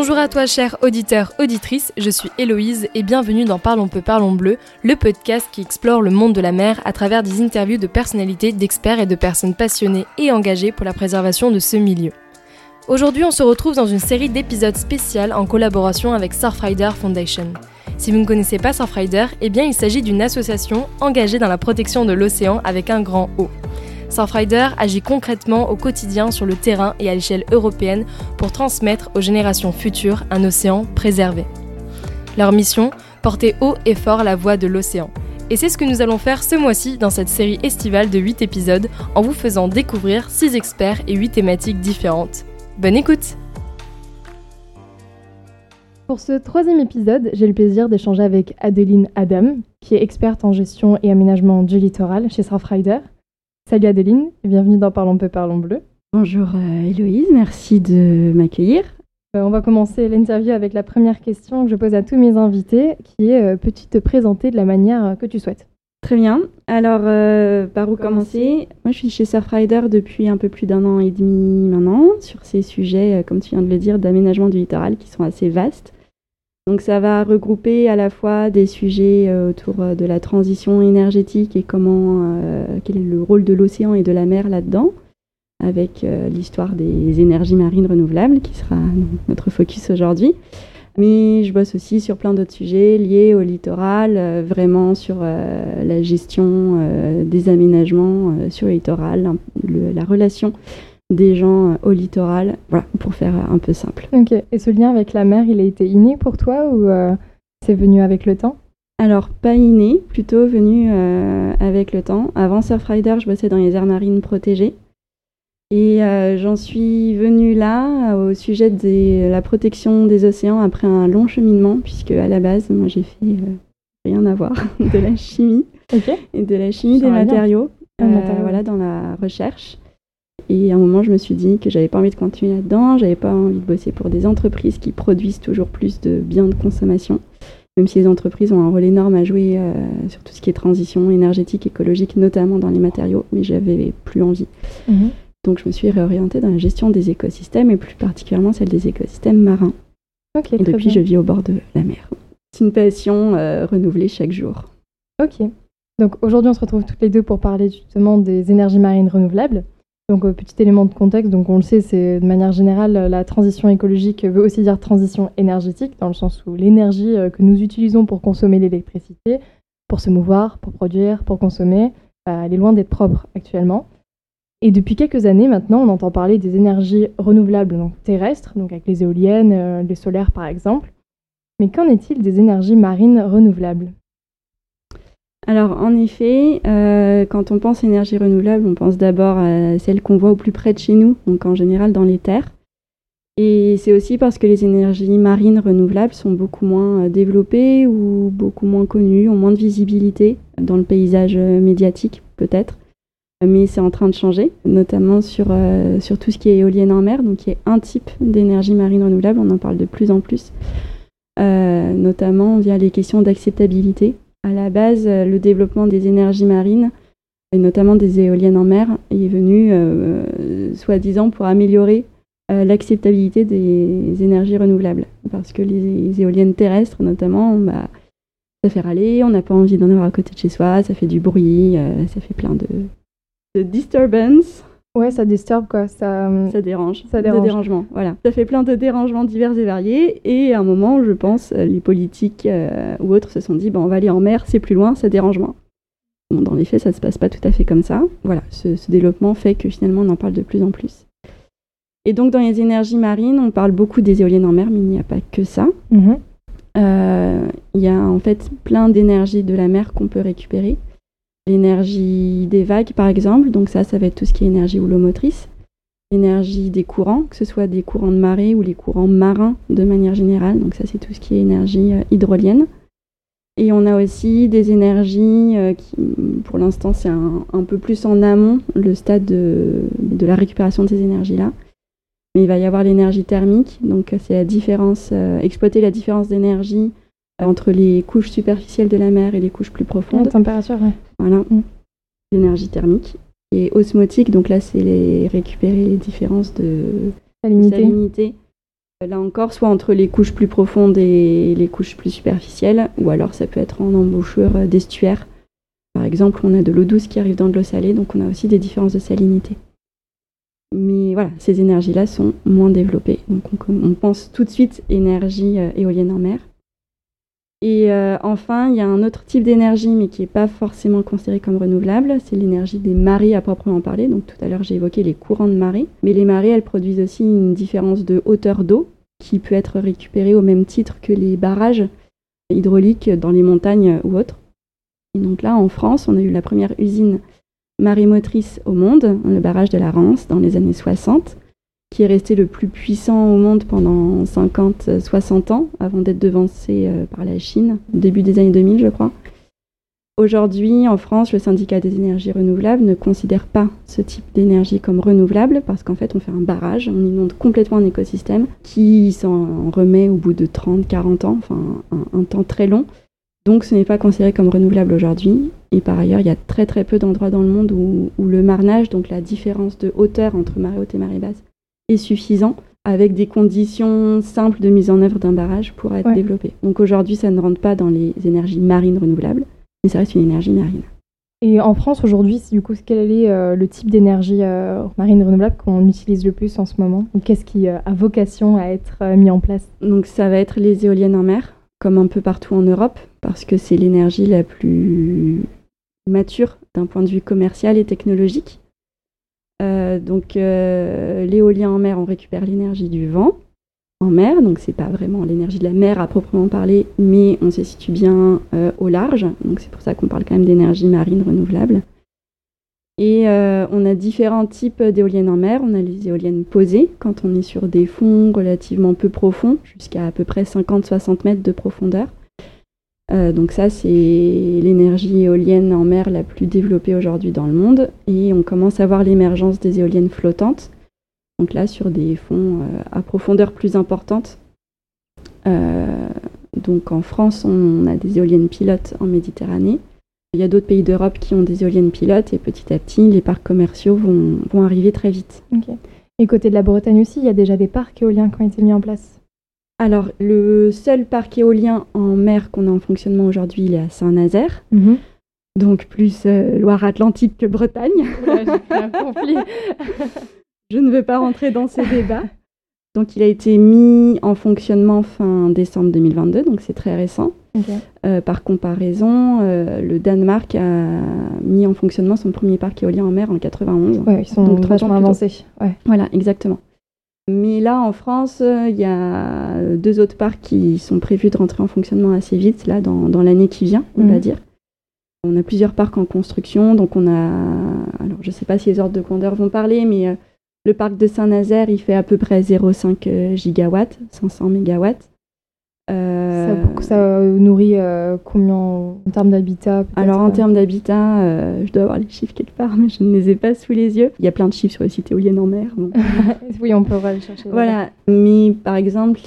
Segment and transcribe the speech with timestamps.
[0.00, 4.30] Bonjour à toi, cher auditeur, auditrice, je suis Héloïse et bienvenue dans Parlons peu, parlons
[4.30, 7.88] bleu, le podcast qui explore le monde de la mer à travers des interviews de
[7.88, 12.12] personnalités, d'experts et de personnes passionnées et engagées pour la préservation de ce milieu.
[12.86, 17.52] Aujourd'hui, on se retrouve dans une série d'épisodes spéciaux en collaboration avec Surfrider Foundation.
[17.96, 21.58] Si vous ne connaissez pas Surfrider, eh bien il s'agit d'une association engagée dans la
[21.58, 23.50] protection de l'océan avec un grand O.
[24.10, 28.04] Surfrider agit concrètement au quotidien sur le terrain et à l'échelle européenne
[28.36, 31.44] pour transmettre aux générations futures un océan préservé.
[32.36, 32.90] Leur mission
[33.22, 35.10] Porter haut et fort la voix de l'océan.
[35.50, 38.42] Et c'est ce que nous allons faire ce mois-ci dans cette série estivale de 8
[38.42, 42.44] épisodes en vous faisant découvrir 6 experts et 8 thématiques différentes.
[42.78, 43.36] Bonne écoute
[46.06, 50.52] Pour ce troisième épisode, j'ai le plaisir d'échanger avec Adeline Adam, qui est experte en
[50.52, 52.98] gestion et aménagement du littoral chez Surfrider.
[53.68, 55.82] Salut Adeline, et bienvenue dans Parlons peu, parlons bleu.
[56.14, 58.82] Bonjour euh, Héloïse, merci de m'accueillir.
[59.36, 62.38] Euh, on va commencer l'interview avec la première question que je pose à tous mes
[62.38, 65.66] invités, qui est euh, peux-tu te présenter de la manière que tu souhaites?
[66.00, 66.40] Très bien.
[66.66, 67.02] Alors,
[67.68, 71.10] par où commencer Moi, je suis chez Surfrider depuis un peu plus d'un an et
[71.10, 75.10] demi maintenant, sur ces sujets, comme tu viens de le dire, d'aménagement du littoral qui
[75.10, 75.92] sont assez vastes.
[76.68, 80.82] Donc ça va regrouper à la fois des sujets euh, autour euh, de la transition
[80.82, 84.92] énergétique et comment euh, quel est le rôle de l'océan et de la mer là-dedans,
[85.64, 88.76] avec l'histoire des énergies marines renouvelables qui sera
[89.28, 90.34] notre focus aujourd'hui.
[90.98, 97.24] Mais je bosse aussi sur plein d'autres sujets liés au littoral, vraiment sur la gestion
[97.24, 100.52] des aménagements sur le littoral, la relation
[101.10, 104.08] des gens euh, au littoral, voilà, pour faire un peu simple.
[104.12, 107.14] Ok, et ce lien avec la mer, il a été inné pour toi ou euh,
[107.64, 108.56] c'est venu avec le temps?
[109.00, 112.32] Alors, pas inné, plutôt venu euh, avec le temps.
[112.34, 114.74] Avant Surfrider, je bossais dans les aires marines protégées.
[115.70, 116.00] Et
[116.38, 121.78] j'en suis venue là au sujet de la protection des océans après un long cheminement,
[121.84, 123.36] puisque à la base, moi j'ai fait
[124.06, 125.66] rien à voir de la chimie
[126.32, 129.76] et de la chimie des matériaux, voilà, dans la recherche.
[130.48, 132.96] Et à un moment, je me suis dit que j'avais pas envie de continuer là-dedans,
[132.96, 136.54] j'avais pas envie de bosser pour des entreprises qui produisent toujours plus de biens de
[136.54, 137.20] consommation,
[137.76, 139.72] même si les entreprises ont un rôle énorme à jouer euh,
[140.08, 144.22] sur tout ce qui est transition énergétique, écologique, notamment dans les matériaux, mais j'avais plus
[144.22, 144.46] envie.
[144.88, 145.10] Mhm.
[145.44, 148.88] Donc je me suis réorientée dans la gestion des écosystèmes et plus particulièrement celle des
[148.88, 149.72] écosystèmes marins.
[150.52, 152.08] et depuis, je vis au bord de la mer.
[152.52, 154.64] C'est une passion euh, renouvelée chaque jour.
[155.22, 155.46] Ok.
[155.98, 159.64] Donc aujourd'hui, on se retrouve toutes les deux pour parler justement des énergies marines renouvelables.
[160.08, 163.24] Donc, euh, petit élément de contexte, donc on le sait, c'est de manière générale, la
[163.24, 167.60] transition écologique veut aussi dire transition énergétique, dans le sens où l'énergie euh, que nous
[167.60, 169.40] utilisons pour consommer l'électricité,
[169.86, 171.92] pour se mouvoir, pour produire, pour consommer,
[172.24, 173.86] bah, elle est loin d'être propre actuellement.
[174.62, 179.02] Et depuis quelques années maintenant, on entend parler des énergies renouvelables terrestres, donc avec les
[179.02, 180.90] éoliennes, euh, les solaires par exemple.
[181.60, 183.92] Mais qu'en est-il des énergies marines renouvelables?
[185.48, 190.18] Alors en effet, euh, quand on pense énergie renouvelable, on pense d'abord à celle qu'on
[190.18, 192.52] voit au plus près de chez nous, donc en général dans les terres.
[193.38, 198.30] Et c'est aussi parce que les énergies marines renouvelables sont beaucoup moins euh, développées ou
[198.30, 202.76] beaucoup moins connues, ont moins de visibilité dans le paysage euh, médiatique peut-être.
[203.42, 205.46] Mais c'est en train de changer, notamment sur,
[206.00, 209.04] sur tout ce qui est éolienne en mer, donc qui est un type d'énergie marine
[209.04, 210.52] renouvelable, on en parle de plus en plus,
[211.38, 214.16] notamment via les questions d'acceptabilité
[214.48, 216.90] à la base, euh, le développement des énergies marines,
[217.52, 222.04] et notamment des éoliennes en mer, est venu euh, soi-disant pour améliorer
[222.50, 225.06] euh, l'acceptabilité des énergies renouvelables.
[225.30, 227.88] Parce que les éoliennes terrestres, notamment, bah,
[228.64, 230.94] ça fait râler, on n'a pas envie d'en avoir à côté de chez soi, ça
[230.94, 231.76] fait du bruit,
[232.08, 232.66] ça fait plein de,
[233.54, 234.64] de disturbance.
[234.96, 235.86] Ouais, ça disturbe quoi.
[235.86, 237.04] Ça, euh, ça dérange.
[237.10, 237.40] Ça dérange.
[237.40, 238.16] De dérangement, voilà.
[238.24, 240.20] Ça fait plein de dérangements divers et variés.
[240.24, 243.70] Et à un moment, je pense, euh, les politiques euh, ou autres se sont dit,
[243.70, 245.54] bon, on va aller en mer, c'est plus loin, ça dérange moins.
[246.34, 248.02] Bon, dans les faits, ça se passe pas tout à fait comme ça.
[248.24, 251.06] Voilà, ce, développement fait que finalement, on en parle de plus en plus.
[252.04, 254.86] Et donc, dans les énergies marines, on parle beaucoup des éoliennes en mer, mais il
[254.86, 255.68] n'y a pas que ça.
[255.90, 256.18] Mhm.
[257.74, 260.76] Il y a en fait plein d'énergies de la mer qu'on peut récupérer
[261.48, 263.50] l'énergie des vagues, par exemple.
[263.50, 265.48] Donc ça, ça va être tout ce qui est énergie houlomotrice.
[266.10, 269.84] L'énergie des courants, que ce soit des courants de marée ou les courants marins de
[269.84, 270.58] manière générale.
[270.58, 272.66] Donc ça, c'est tout ce qui est énergie euh, hydrolienne.
[273.58, 275.96] Et on a aussi des énergies euh, qui,
[276.44, 279.82] pour l'instant, c'est un, peu plus en amont, le stade de,
[280.20, 281.52] la récupération de ces énergies-là.
[282.34, 286.28] Mais il va y avoir l'énergie thermique, donc c'est la différence, euh, exploiter la différence
[286.28, 286.92] d'énergie
[287.46, 290.26] entre les couches superficielles de la mer et les couches plus profondes.
[290.26, 290.90] La température, oui.
[291.18, 291.44] Voilà.
[291.50, 291.62] Mm.
[292.32, 293.16] L'énergie thermique.
[293.52, 297.12] Et osmotique, donc là, c'est les récupérer les différences de
[297.42, 298.34] salinité.
[299.06, 303.32] Là encore, soit entre les couches plus profondes et les couches plus superficielles, ou alors
[303.32, 305.26] ça peut être en embouchure d'estuaires.
[305.94, 308.20] Par exemple, on a de l'eau douce qui arrive dans de l'eau salée, donc on
[308.20, 309.56] a aussi des différences de salinité.
[310.74, 313.20] Mais voilà, ces énergies-là sont moins développées.
[313.28, 316.40] Donc on, pense tout de suite énergie euh, éolienne en mer.
[317.60, 321.02] Et euh, enfin, il y a un autre type d'énergie, mais qui n'est pas forcément
[321.02, 324.06] considéré comme renouvelable, c'est l'énergie des marées à proprement parler.
[324.06, 325.86] Donc tout à l'heure, j'ai évoqué les courants de marée.
[326.02, 328.88] Mais les marées, elles produisent aussi une différence de hauteur d'eau
[329.18, 331.88] qui peut être récupérée au même titre que les barrages
[332.50, 334.38] hydrauliques dans les montagnes ou autres.
[335.14, 337.18] Et donc là, en France, on a eu la première usine
[337.80, 341.36] marémotrice au monde, le barrage de la Rance, dans les années 60
[341.90, 347.06] qui est resté le plus puissant au monde pendant 50-60 ans, avant d'être devancé euh,
[347.06, 349.10] par la Chine, début des années 2000, je crois.
[350.18, 354.98] Aujourd'hui, en France, le syndicat des énergies renouvelables ne considère pas ce type d'énergie comme
[354.98, 359.70] renouvelable parce qu'en fait, on fait un barrage, on inonde complètement un écosystème qui s'en
[359.70, 362.84] remet au bout de 30-40 ans, enfin un, temps très long.
[363.46, 365.52] Donc, ce n'est pas considéré comme renouvelable aujourd'hui.
[365.70, 368.24] Et par ailleurs, il y a très très peu d'endroits dans le monde où, où
[368.24, 371.44] le marnage, donc la différence de hauteur entre marée haute et marée basse,
[371.88, 372.54] est suffisant
[372.84, 376.52] avec des conditions simples de mise en œuvre d'un barrage pour être développé.
[376.62, 379.44] Donc aujourd'hui, ça ne rentre pas dans les énergies marines renouvelables,
[379.82, 380.82] mais ça reste une énergie marine.
[381.40, 385.56] Et en France aujourd'hui, du coup, quel est euh, le type d'énergie euh, marine renouvelable
[385.56, 387.06] qu'on utilise le plus en ce moment?
[387.24, 389.68] Qu'est-ce qui euh, a vocation à être mis en place?
[389.80, 393.44] Donc ça va être les éoliennes en mer, comme un peu partout en Europe, parce
[393.44, 395.42] que c'est l'énergie la plus
[396.08, 398.60] mature d'un point de vue commercial et technologique.
[399.60, 403.38] Euh, donc euh, l'éolien en mer, on récupère l'énergie du vent
[404.00, 407.50] en mer, donc c'est pas vraiment l'énergie de la mer à proprement parler, mais on
[407.50, 410.86] se situe bien euh, au large, donc c'est pour ça qu'on parle quand même d'énergie
[410.86, 411.82] marine renouvelable.
[413.00, 415.60] Et on a différents types d'éoliennes en mer.
[415.62, 420.08] On a les éoliennes posées, quand on est sur des fonds relativement peu profonds, jusqu'à
[420.08, 422.08] à peu près 50-60 mètres de profondeur.
[423.10, 427.90] Euh, donc ça, c'est l'énergie éolienne en mer la plus développée aujourd'hui dans le monde.
[428.06, 430.70] Et on commence à voir l'émergence des éoliennes flottantes.
[431.38, 434.38] Donc là, sur des fonds euh, à profondeur plus importante.
[435.46, 436.08] Euh,
[436.56, 439.78] donc en France, on a des éoliennes pilotes en Méditerranée.
[440.34, 443.08] Il y a d'autres pays d'Europe qui ont des éoliennes pilotes et petit à petit,
[443.08, 445.42] les parcs commerciaux vont, vont arriver très vite.
[446.18, 448.46] Et côté de la Bretagne aussi, il y a déjà des parcs éoliens qui ont
[448.46, 449.18] été mis en place
[449.78, 453.88] alors, le seul parc éolien en mer qu'on a en fonctionnement aujourd'hui, il est à
[453.88, 454.64] Saint-Nazaire.
[454.72, 454.96] Mhm.
[455.56, 457.90] Donc, plus euh, Loire-Atlantique que Bretagne.
[460.70, 462.24] Je ne veux pas rentrer dans ces débats.
[462.94, 467.32] Donc, il a été mis en fonctionnement fin décembre 2022, donc c'est très récent.
[468.06, 470.86] Euh, par comparaison, euh, le Danemark a
[471.42, 473.98] mis en fonctionnement son premier parc éolien en mer en 91.
[473.98, 475.44] Ouais, ils sont donc, vachement avancés.
[475.84, 476.58] Voilà, exactement.
[477.28, 481.62] Mais là, en France, il y a deux autres parcs qui sont prévus de rentrer
[481.62, 484.20] en fonctionnement assez vite, là, dans, l'année qui vient, on va mhm.
[484.20, 484.36] dire.
[485.24, 487.30] On a plusieurs parcs en construction, donc on a.
[488.00, 490.14] Alors, je ne sais pas si les ordres de grandeur vont parler, mais euh,
[490.64, 495.10] le parc de Saint-Nazaire, il fait à peu près 0,5 gigawatts, 500 mégawatts.
[495.90, 501.82] Euh, ça, nourrit euh, combien en termes d'habitat Alors en termes d'habitat, euh, je dois
[501.82, 504.12] avoir les chiffres quelque part, mais je ne les ai pas sous les yeux.
[504.18, 505.68] Il y a plein de chiffres sur les sites éoliennes en mer.
[506.60, 507.48] oui, on peut aller chercher.
[507.50, 509.20] Voilà, mais par exemple,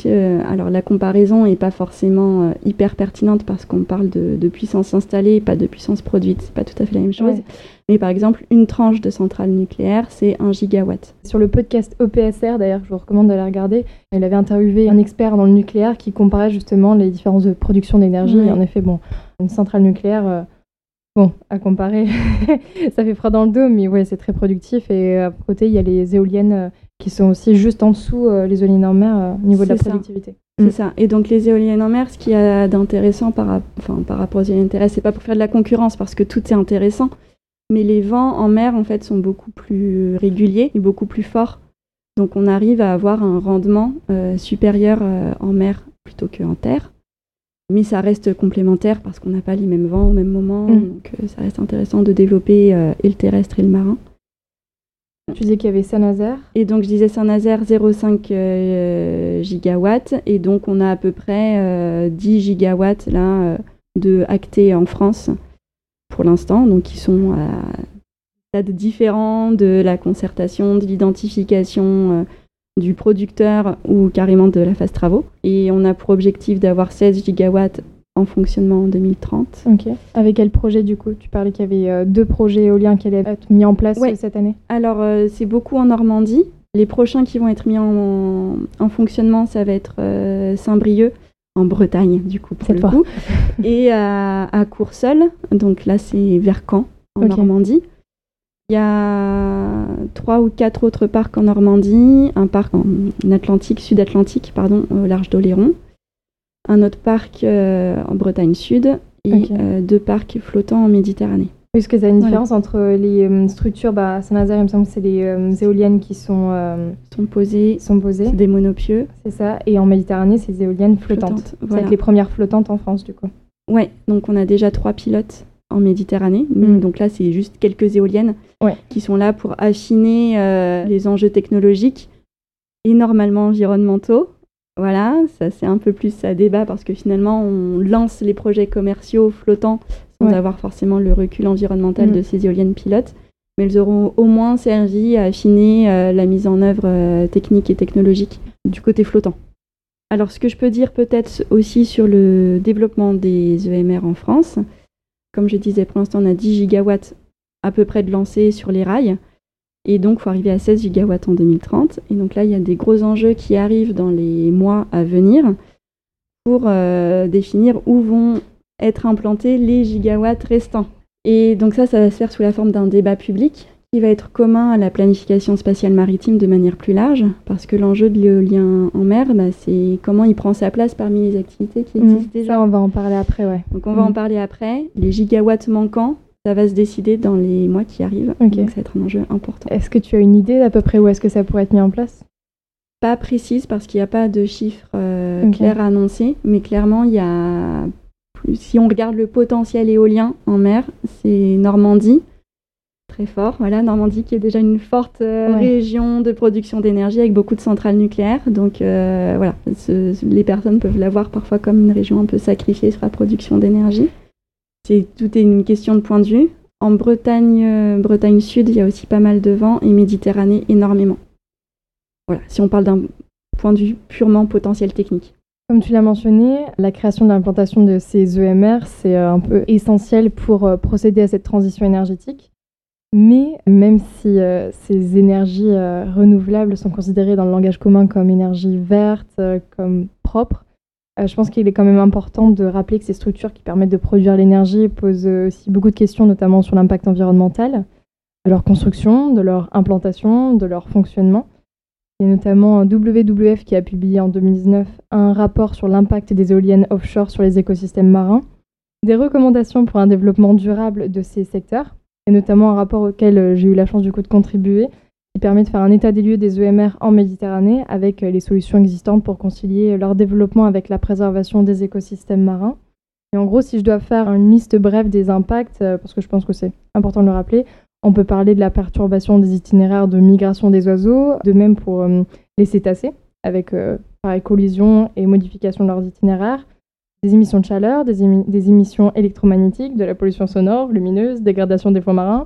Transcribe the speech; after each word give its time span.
alors 0.50 0.70
la 0.70 0.82
comparaison 0.82 1.46
n'est 1.46 1.56
pas 1.56 1.72
forcément 1.72 2.54
hyper 2.66 2.96
pertinente 2.96 3.44
parce 3.44 3.66
qu'on 3.66 3.84
parle 3.84 4.10
de, 4.10 4.50
puissance 4.50 4.94
installée, 4.94 5.42
pas 5.42 5.56
de 5.56 5.66
puissance 5.66 6.02
produite. 6.02 6.42
C'est 6.42 6.54
pas 6.54 6.64
tout 6.64 6.82
à 6.82 6.86
fait 6.86 6.96
la 6.96 7.02
même 7.02 7.14
chose. 7.14 7.42
Mais 7.90 7.98
par 7.98 8.10
exemple, 8.10 8.46
une 8.50 8.68
tranche 8.68 9.02
de 9.02 9.10
centrale 9.10 9.50
nucléaire, 9.50 10.06
c'est 10.10 10.36
1 10.40 10.52
gigawatt. 10.52 11.16
Sur 11.24 11.40
le 11.40 11.48
podcast 11.48 11.96
OPSR, 12.00 12.58
d'ailleurs, 12.58 12.82
je 12.84 12.90
vous 12.90 12.98
recommande 12.98 13.28
d'aller 13.28 13.44
regarder, 13.44 13.86
elle 14.12 14.24
avait 14.24 14.36
interviewé 14.36 14.90
un 14.90 14.98
expert 14.98 15.36
dans 15.38 15.46
le 15.46 15.52
nucléaire 15.52 15.98
qui 15.98 16.12
comparait 16.12 16.52
justement 16.52 16.94
les 16.94 17.10
différences 17.10 17.44
de 17.44 17.54
production 17.54 18.00
d'énergie. 18.00 18.50
En 18.50 18.62
effet, 18.62 18.82
bon, 18.82 19.00
une 19.40 19.50
centrale 19.50 19.82
nucléaire, 19.82 20.28
euh, 20.28 20.42
bon, 21.16 21.32
à 21.50 21.60
comparer, 21.60 22.08
ça 22.96 23.04
fait 23.04 23.16
froid 23.16 23.30
dans 23.30 23.46
le 23.46 23.52
dos, 23.52 23.70
mais 23.70 23.88
ouais, 23.88 24.06
c'est 24.06 24.18
très 24.18 24.34
productif. 24.34 24.90
Et 24.90 25.18
à 25.18 25.32
côté, 25.32 25.68
il 25.68 25.74
y 25.74 25.78
a 25.78 25.82
les 25.82 26.16
éoliennes 26.16 26.54
euh, 26.54 26.70
qui 27.00 27.10
sont 27.10 27.30
aussi 27.30 27.56
juste 27.56 27.84
en 27.84 27.92
dessous, 27.92 28.28
euh, 28.28 28.48
les 28.48 28.64
éoliennes 28.64 28.86
en 28.86 28.94
mer, 28.94 29.36
au 29.44 29.48
niveau 29.48 29.64
de 29.64 29.70
la 29.70 29.76
productivité. 29.76 30.36
C'est 30.60 30.66
mm. 30.66 30.72
ça. 30.72 30.94
Et 30.98 31.08
donc 31.08 31.30
les 31.30 31.50
éoliennes 31.50 31.82
en 31.82 31.90
mer, 31.90 32.10
ce 32.10 32.18
qu'il 32.18 32.34
y 32.34 32.36
a 32.36 32.68
d'intéressant 32.68 33.32
par, 33.32 33.62
enfin, 33.80 34.04
par 34.06 34.18
rapport 34.18 34.42
aux 34.42 34.44
éoliennes 34.44 34.70
terrestres, 34.70 34.96
c'est 34.96 35.02
pas 35.02 35.12
pour 35.12 35.24
faire 35.24 35.36
de 35.36 35.40
la 35.40 35.48
concurrence 35.48 35.96
parce 35.96 36.16
que 36.16 36.24
tout 36.24 36.42
est 36.50 36.54
intéressant, 36.54 37.10
mais 37.72 37.84
les 37.84 38.02
vents 38.02 38.38
en 38.38 38.50
mer 38.50 38.76
en 38.76 38.84
fait 38.84 39.04
sont 39.04 39.18
beaucoup 39.18 39.50
plus 39.50 40.18
réguliers 40.18 40.72
et 40.76 40.80
beaucoup 40.80 41.08
plus 41.08 41.24
forts. 41.24 41.60
Donc 42.18 42.36
on 42.36 42.46
arrive 42.46 42.82
à 42.82 42.94
avoir 42.94 43.24
un 43.24 43.40
rendement 43.40 43.94
euh, 44.10 44.38
supérieur 44.38 45.00
euh, 45.02 45.34
en 45.40 45.54
mer 45.54 45.86
plutôt 46.04 46.28
qu'en 46.28 46.56
terre. 46.56 46.92
Mais 47.72 47.84
ça 47.84 48.02
reste 48.02 48.34
complémentaire 48.34 49.00
parce 49.02 49.20
qu'on 49.20 49.30
n'a 49.30 49.42
pas 49.42 49.56
les 49.56 49.66
mêmes 49.66 49.88
vents 49.88 50.10
au 50.10 50.12
même 50.12 50.28
moment. 50.28 50.68
Mm. 50.68 50.80
Donc 50.82 51.12
euh, 51.24 51.28
ça 51.28 51.42
reste 51.42 51.60
intéressant 51.60 52.04
de 52.04 52.12
développer 52.12 52.70
et 53.02 53.08
le 53.08 53.16
terrestre 53.16 53.60
et 53.60 53.64
le 53.64 53.70
marin. 53.70 53.98
Tu 55.34 55.44
disais 55.44 55.56
qu'il 55.56 55.70
y 55.70 55.74
avait 55.74 55.84
Saint-Nazaire 55.84 56.40
Et 56.56 56.66
donc 56.66 56.84
je 56.84 56.90
disais 56.90 57.08
Saint-Nazaire 57.08 57.64
0,5 57.64 59.42
gigawatts. 59.42 60.16
Et 60.26 60.40
donc 60.40 60.68
on 60.68 60.82
a 60.82 60.92
à 60.92 60.98
peu 60.98 61.14
près 61.14 62.10
10 62.10 62.42
gigawatts 62.42 63.08
là, 63.08 63.58
de 63.98 64.26
actés 64.28 64.76
en 64.76 64.86
France 64.86 65.30
pour 66.12 66.24
l'instant, 66.24 66.68
donc 66.68 66.94
ils 66.94 67.00
sont 67.00 67.32
à 67.34 67.48
stades 68.54 68.76
différents 68.76 69.52
de 69.52 69.82
la 69.84 69.98
concertation, 69.98 70.76
de 70.76 70.86
l'identification 70.86 71.84
euh, 71.86 72.24
du 72.78 72.94
producteur 72.94 73.78
ou 73.88 74.10
carrément 74.10 74.50
de 74.50 74.60
la 74.60 74.76
phase 74.76 74.92
travaux. 74.92 75.26
Et 75.44 75.72
on 75.72 75.86
a 75.86 75.94
pour 75.94 76.10
objectif 76.10 76.60
d'avoir 76.60 76.92
16 76.92 77.24
gigawatts 77.24 77.80
en 78.18 78.26
fonctionnement 78.26 78.84
en 78.84 78.88
2030. 78.88 79.64
Ok. 79.68 79.88
Avec 80.16 80.36
quel 80.36 80.50
projet 80.50 80.84
du 80.84 80.98
coup? 80.98 81.14
Tu 81.18 81.30
parlais 81.30 81.52
qu'il 81.54 81.64
y 81.64 81.68
avait 81.68 81.90
euh, 81.90 82.06
deux 82.06 82.26
projets 82.26 82.66
éoliens 82.66 82.98
qui 82.98 83.08
allaient 83.08 83.24
être 83.26 83.50
mis 83.50 83.64
en 83.64 83.74
place 83.74 83.98
cette 84.16 84.36
année 84.36 84.56
Alors 84.68 84.98
euh, 85.00 85.28
c'est 85.32 85.46
beaucoup 85.46 85.78
en 85.78 85.86
Normandie. 85.86 86.44
Les 86.74 86.86
prochains 86.86 87.24
qui 87.24 87.40
vont 87.40 87.48
être 87.48 87.68
mis 87.68 87.78
en, 87.78 88.90
fonctionnement, 88.90 89.46
ça 89.46 89.66
va 89.66 89.74
être 89.74 89.96
Saint-Brieuc, 90.56 91.12
en 91.56 91.66
Bretagne, 91.66 92.22
du 92.22 92.40
coup, 92.40 92.56
pour 92.56 92.74
le 92.74 92.82
coup, 92.82 93.04
et 93.64 93.92
à, 93.92 94.46
à 94.46 94.66
Courseul, 94.66 95.32
donc 95.52 95.86
là, 95.86 95.98
c'est 95.98 96.38
vers 96.40 96.62
Caen, 96.70 96.88
en 97.16 97.26
Normandie. 97.26 97.82
Il 98.70 98.74
y 98.74 98.78
a 98.78 99.86
trois 100.14 100.40
ou 100.42 100.50
quatre 100.50 100.86
autres 100.86 101.08
parcs 101.08 101.38
en 101.38 101.44
Normandie, 101.44 102.32
un 102.36 102.48
parc 102.48 102.74
en 102.74 102.86
Atlantique, 103.32 103.82
Sud-Atlantique, 103.82 104.54
pardon, 104.56 104.86
au 104.90 105.06
large 105.06 105.30
d'Oléron, 105.30 105.74
un 106.70 106.82
autre 106.84 106.98
parc 106.98 107.44
euh, 107.44 108.02
en 108.08 108.16
Bretagne 108.16 108.54
Sud. 108.54 109.00
Et 109.24 109.50
euh, 109.52 109.82
deux 109.82 110.00
parcs 110.00 110.40
flottants 110.40 110.84
en 110.84 110.88
Méditerranée. 110.88 111.50
Est-ce 111.74 111.88
que 111.88 111.98
ça 111.98 112.08
a 112.08 112.10
une 112.10 112.20
différence 112.20 112.52
entre 112.52 112.80
les 112.98 113.28
euh, 113.28 113.48
structures 113.48 113.94
bah, 113.94 114.22
Saint-Nazaire, 114.22 114.58
il 114.58 114.64
me 114.64 114.68
semble 114.68 114.86
que 114.86 114.92
c'est 114.92 115.00
les 115.00 115.64
éoliennes 115.64 116.02
qui 116.02 116.14
sont, 116.14 116.52
sont 117.16 117.26
posées. 117.26 117.80
Sont 117.80 118.00
posées. 118.00 118.32
des 118.32 118.48
monopieux. 118.48 119.08
C'est 119.24 119.32
ça. 119.32 119.60
Et 119.66 119.80
en 119.80 119.86
Méditerranée, 119.86 120.38
c'est 120.38 120.52
des 120.52 120.64
éoliennes 120.64 120.98
flottantes. 120.98 121.56
C'est 121.70 121.90
les 121.90 121.98
premières 121.98 122.30
flottantes 122.30 122.70
en 122.70 122.78
France, 122.78 123.04
du 123.04 123.14
coup. 123.14 123.30
Ouais, 123.70 123.90
donc 124.08 124.28
on 124.28 124.36
a 124.36 124.46
déjà 124.46 124.70
trois 124.70 124.92
pilotes 124.92 125.46
en 125.72 125.80
Méditerranée. 125.80 126.46
Mm. 126.54 126.80
Donc 126.80 127.00
là, 127.00 127.10
c'est 127.10 127.32
juste 127.32 127.56
quelques 127.60 127.96
éoliennes 127.96 128.36
qui 128.90 129.02
sont 129.02 129.16
là 129.16 129.34
pour 129.34 129.56
affiner 129.58 130.40
euh, 130.40 130.86
les 130.86 131.08
enjeux 131.08 131.30
technologiques 131.30 132.10
et 132.84 132.94
normalement 132.94 133.48
environnementaux. 133.48 134.30
Voilà, 134.78 135.18
ça 135.38 135.52
c'est 135.52 135.66
un 135.66 135.78
peu 135.78 135.92
plus 135.92 136.24
à 136.24 136.34
débat 136.34 136.66
parce 136.66 136.84
que 136.84 136.94
finalement 136.94 137.44
on 137.44 137.78
lance 137.78 138.22
les 138.22 138.34
projets 138.34 138.68
commerciaux 138.68 139.30
flottants 139.30 139.82
sans 140.22 140.36
avoir 140.36 140.60
forcément 140.60 141.00
le 141.00 141.14
recul 141.14 141.48
environnemental 141.48 142.10
mm. 142.10 142.14
de 142.14 142.22
ces 142.22 142.46
éoliennes 142.46 142.74
pilotes, 142.74 143.14
mais 143.58 143.66
elles 143.66 143.78
auront 143.78 144.14
au 144.18 144.26
moins 144.26 144.58
servi 144.58 145.18
à 145.18 145.24
affiner 145.24 145.90
euh, 145.90 146.12
la 146.12 146.26
mise 146.26 146.48
en 146.48 146.62
œuvre 146.62 146.86
euh, 146.86 147.28
technique 147.28 147.70
et 147.70 147.76
technologique 147.76 148.40
du 148.68 148.82
côté 148.82 149.04
flottant. 149.04 149.34
Alors 150.10 150.32
ce 150.32 150.40
que 150.40 150.50
je 150.50 150.58
peux 150.58 150.70
dire 150.70 150.92
peut-être 150.92 151.44
aussi 151.50 151.86
sur 151.86 152.08
le 152.08 152.60
développement 152.60 153.14
des 153.14 153.70
EMR 153.70 154.06
en 154.06 154.14
France, 154.14 154.60
comme 155.34 155.50
je 155.50 155.58
disais 155.58 155.86
pour 155.86 156.00
l'instant 156.00 156.22
on 156.22 156.30
a 156.30 156.34
10 156.34 156.56
gigawatts 156.56 157.16
à 157.64 157.72
peu 157.72 157.86
près 157.86 158.04
de 158.04 158.12
lancer 158.12 158.52
sur 158.52 158.72
les 158.72 158.84
rails. 158.84 159.18
Et 159.86 159.98
donc, 159.98 160.20
il 160.20 160.22
faut 160.22 160.30
arriver 160.30 160.52
à 160.52 160.60
16 160.60 160.82
gigawatts 160.82 161.28
en 161.28 161.34
2030. 161.34 162.02
Et 162.10 162.14
donc 162.14 162.36
là, 162.36 162.44
il 162.44 162.52
y 162.52 162.56
a 162.56 162.60
des 162.60 162.76
gros 162.76 163.02
enjeux 163.04 163.34
qui 163.34 163.56
arrivent 163.56 163.94
dans 163.94 164.10
les 164.10 164.52
mois 164.52 164.88
à 164.92 165.04
venir 165.04 165.56
pour 166.44 166.64
euh, 166.66 167.28
définir 167.28 167.82
où 167.88 168.02
vont 168.02 168.42
être 168.82 169.06
implantés 169.06 169.58
les 169.58 169.84
gigawatts 169.84 170.44
restants. 170.44 170.88
Et 171.24 171.56
donc 171.56 171.74
ça, 171.76 171.86
ça 171.86 172.00
va 172.00 172.12
se 172.12 172.18
faire 172.18 172.32
sous 172.32 172.42
la 172.42 172.52
forme 172.52 172.72
d'un 172.72 172.88
débat 172.88 173.16
public 173.16 173.68
qui 173.94 174.00
va 174.00 174.08
être 174.08 174.32
commun 174.32 174.72
à 174.72 174.78
la 174.78 174.90
planification 174.90 175.58
spatiale 175.58 175.92
maritime 175.92 176.38
de 176.38 176.48
manière 176.48 176.78
plus 176.78 176.94
large, 176.94 177.26
parce 177.44 177.66
que 177.66 177.76
l'enjeu 177.76 178.10
de 178.10 178.22
l'éolien 178.22 178.90
en 178.94 179.04
mer, 179.04 179.34
bah, 179.36 179.52
c'est 179.52 180.00
comment 180.02 180.24
il 180.24 180.34
prend 180.34 180.54
sa 180.54 180.72
place 180.72 180.96
parmi 180.96 181.30
les 181.30 181.38
activités 181.38 181.84
qui 181.84 182.00
mmh. 182.00 182.04
existent 182.04 182.32
déjà. 182.34 182.54
Ça, 182.54 182.62
on 182.62 182.68
va 182.68 182.80
en 182.80 182.88
parler 182.88 183.16
après, 183.16 183.46
ouais. 183.46 183.66
Donc 183.74 183.88
on 183.88 183.94
va 183.94 184.04
en 184.04 184.12
mmh. 184.12 184.14
parler 184.14 184.38
après. 184.38 184.86
Les 184.96 185.12
gigawatts 185.12 185.68
manquants, 185.68 186.16
ça 186.46 186.54
va 186.54 186.70
se 186.70 186.74
décider 186.74 187.18
dans 187.18 187.36
les 187.36 187.68
mois 187.68 187.84
qui 187.84 188.02
arrivent. 188.02 188.34
Donc 188.40 188.56
ça 188.56 188.62
va 188.62 188.80
être 188.80 188.98
un 188.98 189.04
enjeu 189.04 189.24
important. 189.30 189.70
Est-ce 189.70 189.90
que 189.90 190.00
tu 190.00 190.16
as 190.16 190.20
une 190.20 190.38
idée 190.38 190.58
d'à 190.58 190.70
peu 190.70 190.82
près 190.82 190.98
où 190.98 191.10
est-ce 191.10 191.20
que 191.20 191.30
ça 191.30 191.44
pourrait 191.44 191.64
être 191.64 191.74
mis 191.74 191.82
en 191.82 191.90
place? 191.90 192.24
Pas 193.02 193.18
précise 193.18 193.66
parce 193.66 193.88
qu'il 193.88 193.98
n'y 193.98 194.04
a 194.04 194.08
pas 194.08 194.30
de 194.30 194.46
chiffres 194.46 194.88
euh, 194.96 195.52
clairs 195.52 195.82
à 195.82 195.88
annoncer, 195.88 196.38
mais 196.46 196.62
clairement 196.62 197.04
il 197.04 197.12
y 197.12 197.20
a 197.20 197.84
si 198.54 198.80
on 198.80 198.88
regarde 198.88 199.16
le 199.16 199.28
potentiel 199.28 199.90
éolien 199.90 200.36
en 200.46 200.58
mer, 200.58 200.84
c'est 201.22 201.58
Normandie, 201.58 202.22
très 203.12 203.26
fort. 203.26 203.56
Voilà, 203.60 203.82
Normandie 203.82 204.24
qui 204.24 204.36
est 204.36 204.40
déjà 204.40 204.60
une 204.60 204.80
forte 204.80 205.22
euh, 205.22 205.56
région 205.58 206.22
de 206.22 206.32
production 206.32 206.80
d'énergie 206.80 207.20
avec 207.20 207.34
beaucoup 207.34 207.56
de 207.56 207.62
centrales 207.62 207.98
nucléaires. 207.98 208.42
Donc 208.48 208.82
euh, 208.82 209.36
voilà, 209.38 209.56
les 210.24 210.44
personnes 210.44 210.80
peuvent 210.80 210.98
la 210.98 211.10
voir 211.10 211.30
parfois 211.30 211.60
comme 211.60 211.82
une 211.82 211.92
région 211.92 212.20
un 212.20 212.26
peu 212.26 212.38
sacrifiée 212.38 212.92
sur 212.92 213.02
la 213.02 213.10
production 213.10 213.58
d'énergie. 213.58 214.10
C'est 214.88 215.06
tout 215.16 215.38
est 215.38 215.42
une 215.42 215.64
question 215.64 215.96
de 215.96 216.00
point 216.00 216.20
de 216.20 216.26
vue. 216.26 216.50
En 216.80 216.92
Bretagne, 216.92 217.64
euh, 217.64 218.00
Bretagne 218.00 218.40
Sud, 218.40 218.70
il 218.70 218.76
y 218.76 218.82
a 218.82 218.88
aussi 218.88 219.06
pas 219.06 219.20
mal 219.20 219.40
de 219.42 219.52
vent 219.52 219.80
et 219.82 219.92
Méditerranée 219.92 220.64
énormément. 220.68 221.18
Voilà, 222.28 222.42
si 222.48 222.62
on 222.62 222.68
parle 222.68 222.86
d'un 222.86 223.02
point 223.58 223.74
de 223.74 223.80
vue 223.80 223.96
purement 224.08 224.48
potentiel 224.48 224.94
technique. 224.94 225.36
Comme 225.72 225.80
tu 225.80 225.94
l'as 225.94 226.02
mentionné, 226.02 226.66
la 226.78 226.92
création 226.92 227.24
de 227.24 227.30
l'implantation 227.30 227.86
de 227.86 227.98
ces 227.98 228.38
EMR, 228.38 228.80
c'est 228.88 229.16
euh, 229.16 229.32
un 229.32 229.40
peu 229.40 229.64
essentiel 229.70 230.30
pour 230.30 230.68
euh, 230.68 230.76
procéder 230.76 231.22
à 231.22 231.30
cette 231.30 231.44
transition 231.44 231.86
énergétique. 231.86 232.52
Mais 233.14 233.58
même 233.66 234.00
si 234.00 234.38
ces 234.72 235.18
énergies 235.18 235.72
renouvelables 235.72 236.76
sont 236.76 236.90
considérées 236.90 237.38
dans 237.38 237.46
le 237.46 237.52
langage 237.52 237.78
commun 237.78 238.06
comme 238.06 238.30
énergie 238.30 238.78
verte, 238.78 239.40
comme 239.78 240.08
propre, 240.24 240.66
euh, 241.22 241.28
je 241.28 241.36
pense 241.36 241.50
qu'il 241.50 241.66
est 241.70 241.72
quand 241.72 241.86
même 241.86 242.00
important 242.00 242.52
de 242.52 242.66
rappeler 242.66 243.00
que 243.00 243.06
ces 243.06 243.14
structures 243.14 243.54
qui 243.54 243.64
permettent 243.64 243.90
de 243.92 243.96
produire 243.96 244.36
l'énergie 244.36 244.90
posent 244.90 245.26
aussi 245.26 245.72
beaucoup 245.72 245.90
de 245.90 245.96
questions, 245.96 246.26
notamment 246.26 246.62
sur 246.64 246.76
l'impact 246.76 247.08
environnemental, 247.08 247.86
de 248.46 248.50
leur 248.50 248.66
construction, 248.66 249.34
de 249.34 249.40
leur 249.40 249.70
implantation, 249.72 250.54
de 250.54 250.66
leur 250.66 250.90
fonctionnement. 250.90 251.48
Il 252.22 252.28
y 252.28 252.28
a 252.30 252.36
notamment 252.36 252.86
WWF 252.86 253.66
qui 253.66 253.76
a 253.76 253.82
publié 253.82 254.20
en 254.20 254.28
2019 254.28 254.88
un 255.10 255.34
rapport 255.34 255.74
sur 255.74 255.88
l'impact 255.88 256.34
des 256.34 256.52
éoliennes 256.52 256.86
offshore 256.92 257.32
sur 257.32 257.42
les 257.42 257.58
écosystèmes 257.58 258.12
marins, 258.12 258.42
des 259.04 259.16
recommandations 259.16 259.86
pour 259.86 260.00
un 260.00 260.06
développement 260.06 260.54
durable 260.54 261.10
de 261.10 261.24
ces 261.24 261.46
secteurs, 261.46 261.96
et 262.28 262.32
notamment 262.32 262.70
un 262.70 262.76
rapport 262.76 263.02
auquel 263.02 263.56
j'ai 263.56 263.70
eu 263.70 263.74
la 263.74 263.88
chance 263.88 264.04
du 264.04 264.12
coup 264.12 264.22
de 264.22 264.28
contribuer, 264.28 264.86
qui 265.34 265.40
permet 265.40 265.64
de 265.64 265.70
faire 265.70 265.82
un 265.82 265.90
état 265.90 266.12
des 266.12 266.22
lieux 266.22 266.38
des 266.38 266.62
EMR 266.62 266.92
en 267.00 267.10
Méditerranée 267.10 267.86
avec 267.88 268.22
euh, 268.22 268.30
les 268.30 268.40
solutions 268.40 268.78
existantes 268.78 269.24
pour 269.24 269.40
concilier 269.40 269.98
leur 269.98 270.14
développement 270.14 270.66
avec 270.66 270.90
la 270.90 271.00
préservation 271.00 271.64
des 271.64 271.84
écosystèmes 271.84 272.44
marins. 272.44 272.78
Et 273.34 273.38
en 273.38 273.46
gros, 273.46 273.64
si 273.64 273.80
je 273.80 273.84
dois 273.84 274.00
faire 274.00 274.32
une 274.32 274.52
liste 274.52 274.76
brève 274.76 275.10
des 275.10 275.32
impacts, 275.32 275.82
euh, 275.82 275.98
parce 275.98 276.14
que 276.14 276.22
je 276.22 276.28
pense 276.28 276.46
que 276.46 276.54
c'est 276.54 276.72
important 276.94 277.22
de 277.22 277.30
le 277.30 277.34
rappeler, 277.34 277.66
on 278.04 278.14
peut 278.14 278.24
parler 278.24 278.56
de 278.56 278.60
la 278.60 278.72
perturbation 278.72 279.40
des 279.40 279.56
itinéraires 279.56 280.08
de 280.08 280.20
migration 280.20 280.70
des 280.72 280.88
oiseaux, 280.88 281.36
de 281.44 281.54
même 281.54 281.76
pour 281.76 282.02
euh, 282.02 282.24
les 282.58 282.66
cétacés, 282.66 283.12
avec 283.44 283.74
pareil, 284.22 284.42
collision 284.42 285.12
et 285.16 285.26
modification 285.26 285.84
de 285.84 285.90
leurs 285.90 286.04
itinéraires, 286.04 286.66
des 287.24 287.34
émissions 287.34 287.60
de 287.60 287.66
chaleur, 287.66 288.04
des, 288.04 288.24
émissions 288.24 289.14
électromagnétiques, 289.14 289.96
de 289.96 290.04
la 290.04 290.16
pollution 290.16 290.48
sonore, 290.48 290.90
lumineuse, 290.90 291.42
dégradation 291.42 291.92
des 291.92 292.02
fonds 292.02 292.14
marins, 292.14 292.46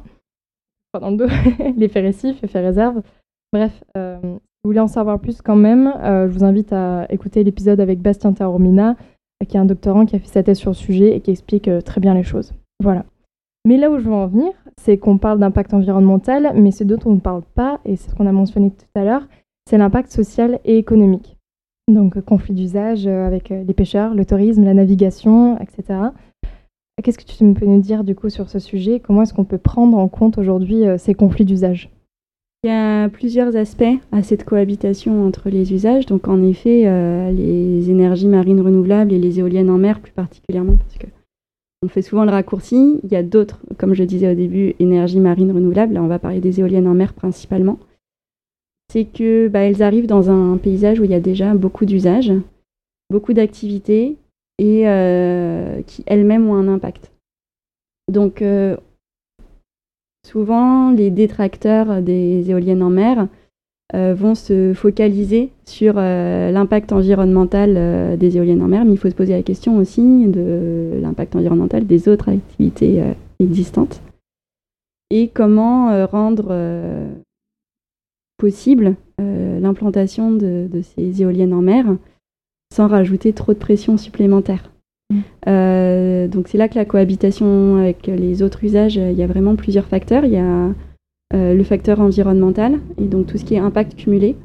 dans 0.99 1.11
le 1.11 1.17
dos, 1.17 1.27
l'effet 1.77 2.01
récif, 2.01 2.43
effet 2.43 2.59
réserve. 2.59 3.01
Bref, 3.53 3.83
euh, 3.97 4.17
si 4.21 4.27
vous 4.27 4.69
voulez 4.69 4.79
en 4.79 4.87
savoir 4.87 5.19
plus 5.19 5.41
quand 5.41 5.55
même, 5.55 5.87
euh, 5.87 6.27
je 6.27 6.33
vous 6.33 6.43
invite 6.43 6.73
à 6.73 7.05
écouter 7.09 7.43
l'épisode 7.43 7.79
avec 7.79 8.01
Bastien 8.01 8.33
Taormina, 8.33 8.95
qui 9.47 9.57
est 9.57 9.59
un 9.59 9.65
doctorant 9.65 10.05
qui 10.05 10.15
a 10.15 10.19
fait 10.19 10.27
sa 10.27 10.43
thèse 10.43 10.57
sur 10.57 10.71
le 10.71 10.75
sujet 10.75 11.15
et 11.15 11.21
qui 11.21 11.31
explique 11.31 11.67
euh, 11.67 11.81
très 11.81 12.01
bien 12.01 12.13
les 12.13 12.23
choses. 12.23 12.53
Voilà. 12.81 13.05
Mais 13.65 13.77
là 13.77 13.89
où 13.89 13.97
je 13.97 14.03
veux 14.03 14.13
en 14.13 14.27
venir, 14.27 14.51
c'est 14.77 14.97
qu'on 14.97 15.17
parle 15.17 15.39
d'impact 15.39 15.73
environnemental, 15.73 16.53
mais 16.55 16.71
ce 16.71 16.83
dont 16.83 16.99
on 17.05 17.13
ne 17.13 17.19
parle 17.19 17.41
pas, 17.55 17.79
et 17.83 17.95
c'est 17.95 18.11
ce 18.11 18.15
qu'on 18.15 18.27
a 18.27 18.31
mentionné 18.31 18.71
tout 18.71 18.99
à 18.99 19.03
l'heure, 19.03 19.27
c'est 19.67 19.77
l'impact 19.77 20.11
social 20.11 20.59
et 20.63 20.77
économique. 20.77 21.35
Donc 21.91 22.19
conflit 22.21 22.53
d'usage 22.53 23.07
avec 23.07 23.49
les 23.49 23.73
pêcheurs, 23.73 24.13
le 24.13 24.25
tourisme, 24.25 24.63
la 24.63 24.73
navigation, 24.73 25.59
etc. 25.59 25.99
Qu'est-ce 27.03 27.17
que 27.17 27.25
tu 27.25 27.53
peux 27.53 27.65
nous 27.65 27.81
dire 27.81 28.03
du 28.03 28.15
coup 28.15 28.29
sur 28.29 28.49
ce 28.49 28.57
sujet? 28.57 28.99
Comment 28.99 29.23
est-ce 29.23 29.33
qu'on 29.33 29.43
peut 29.43 29.57
prendre 29.57 29.97
en 29.97 30.07
compte 30.07 30.37
aujourd'hui 30.37 30.87
euh, 30.87 30.97
ces 30.97 31.13
conflits 31.13 31.45
d'usage? 31.45 31.89
Il 32.63 32.67
y 32.69 32.73
a 32.73 33.09
plusieurs 33.09 33.55
aspects 33.55 33.83
à 34.11 34.23
cette 34.23 34.45
cohabitation 34.45 35.27
entre 35.27 35.49
les 35.49 35.73
usages. 35.73 36.05
Donc 36.05 36.27
en 36.27 36.41
effet, 36.41 36.87
euh, 36.87 37.31
les 37.31 37.91
énergies 37.91 38.27
marines 38.27 38.61
renouvelables 38.61 39.11
et 39.11 39.19
les 39.19 39.39
éoliennes 39.39 39.69
en 39.69 39.77
mer 39.77 39.99
plus 39.99 40.13
particulièrement, 40.13 40.77
parce 40.77 40.97
que 40.97 41.07
on 41.81 41.87
fait 41.87 42.01
souvent 42.01 42.25
le 42.25 42.31
raccourci. 42.31 42.99
Il 43.03 43.11
y 43.11 43.15
a 43.15 43.23
d'autres, 43.23 43.59
comme 43.77 43.93
je 43.93 44.03
disais 44.03 44.31
au 44.31 44.35
début, 44.35 44.75
énergies 44.79 45.19
marines 45.19 45.51
renouvelables. 45.51 45.93
Là, 45.93 46.03
on 46.03 46.07
va 46.07 46.19
parler 46.19 46.39
des 46.39 46.59
éoliennes 46.59 46.87
en 46.87 46.93
mer 46.93 47.13
principalement. 47.13 47.79
C'est 48.91 49.05
que 49.05 49.47
bah, 49.47 49.61
arrivent 49.85 50.07
dans 50.07 50.29
un 50.29 50.57
paysage 50.57 50.99
où 50.99 51.03
il 51.03 51.11
y 51.11 51.15
a 51.15 51.19
déjà 51.19 51.53
beaucoup 51.53 51.85
d'usages, 51.85 52.31
beaucoup 53.09 53.33
d'activités, 53.33 54.17
et 54.57 54.87
euh, 54.87 55.81
qui 55.83 56.03
elles-mêmes 56.05 56.47
ont 56.47 56.55
un 56.55 56.67
impact. 56.67 57.11
Donc 58.11 58.41
euh, 58.41 58.77
souvent, 60.25 60.91
les 60.91 61.09
détracteurs 61.09 62.01
des 62.01 62.49
éoliennes 62.49 62.83
en 62.83 62.89
mer 62.89 63.27
vont 63.93 64.35
se 64.35 64.73
focaliser 64.73 65.51
sur 65.65 65.93
l'impact 65.93 66.91
environnemental 66.91 68.17
des 68.17 68.37
éoliennes 68.37 68.61
en 68.61 68.67
mer, 68.67 68.83
mais 68.83 68.93
il 68.93 68.97
faut 68.97 69.09
se 69.09 69.15
poser 69.15 69.33
la 69.33 69.43
question 69.43 69.77
aussi 69.77 70.25
de 70.25 70.99
l'impact 71.01 71.35
environnemental 71.35 71.85
des 71.85 72.09
autres 72.09 72.29
activités 72.29 73.01
existantes 73.39 74.01
et 75.11 75.29
comment 75.29 76.05
rendre 76.07 76.53
possible 78.37 78.95
l'implantation 79.19 80.31
de, 80.31 80.81
ces 80.81 81.21
éoliennes 81.21 81.53
en 81.53 81.61
mer 81.61 81.85
sans 82.73 82.87
rajouter 82.87 83.33
trop 83.33 83.53
de 83.53 83.59
pression 83.59 83.97
supplémentaire. 83.97 84.71
Mm. 85.09 85.19
Euh, 85.47 86.27
donc 86.27 86.47
c'est 86.47 86.57
là 86.57 86.67
que 86.67 86.75
la 86.75 86.85
cohabitation 86.85 87.77
avec 87.77 88.07
les 88.07 88.41
autres 88.41 88.63
usages, 88.63 88.95
il 88.95 89.13
y 89.13 89.23
a 89.23 89.27
vraiment 89.27 89.55
plusieurs 89.55 89.85
facteurs. 89.85 90.25
Il 90.25 90.33
y 90.33 90.37
a 90.37 90.69
le 91.33 91.63
facteur 91.63 91.99
environnemental 91.99 92.79
et 92.97 93.05
donc 93.05 93.27
tout 93.27 93.37
ce 93.37 93.43
qui 93.43 93.55
est 93.55 93.59
impact 93.59 93.95
cumulé. 93.95 94.35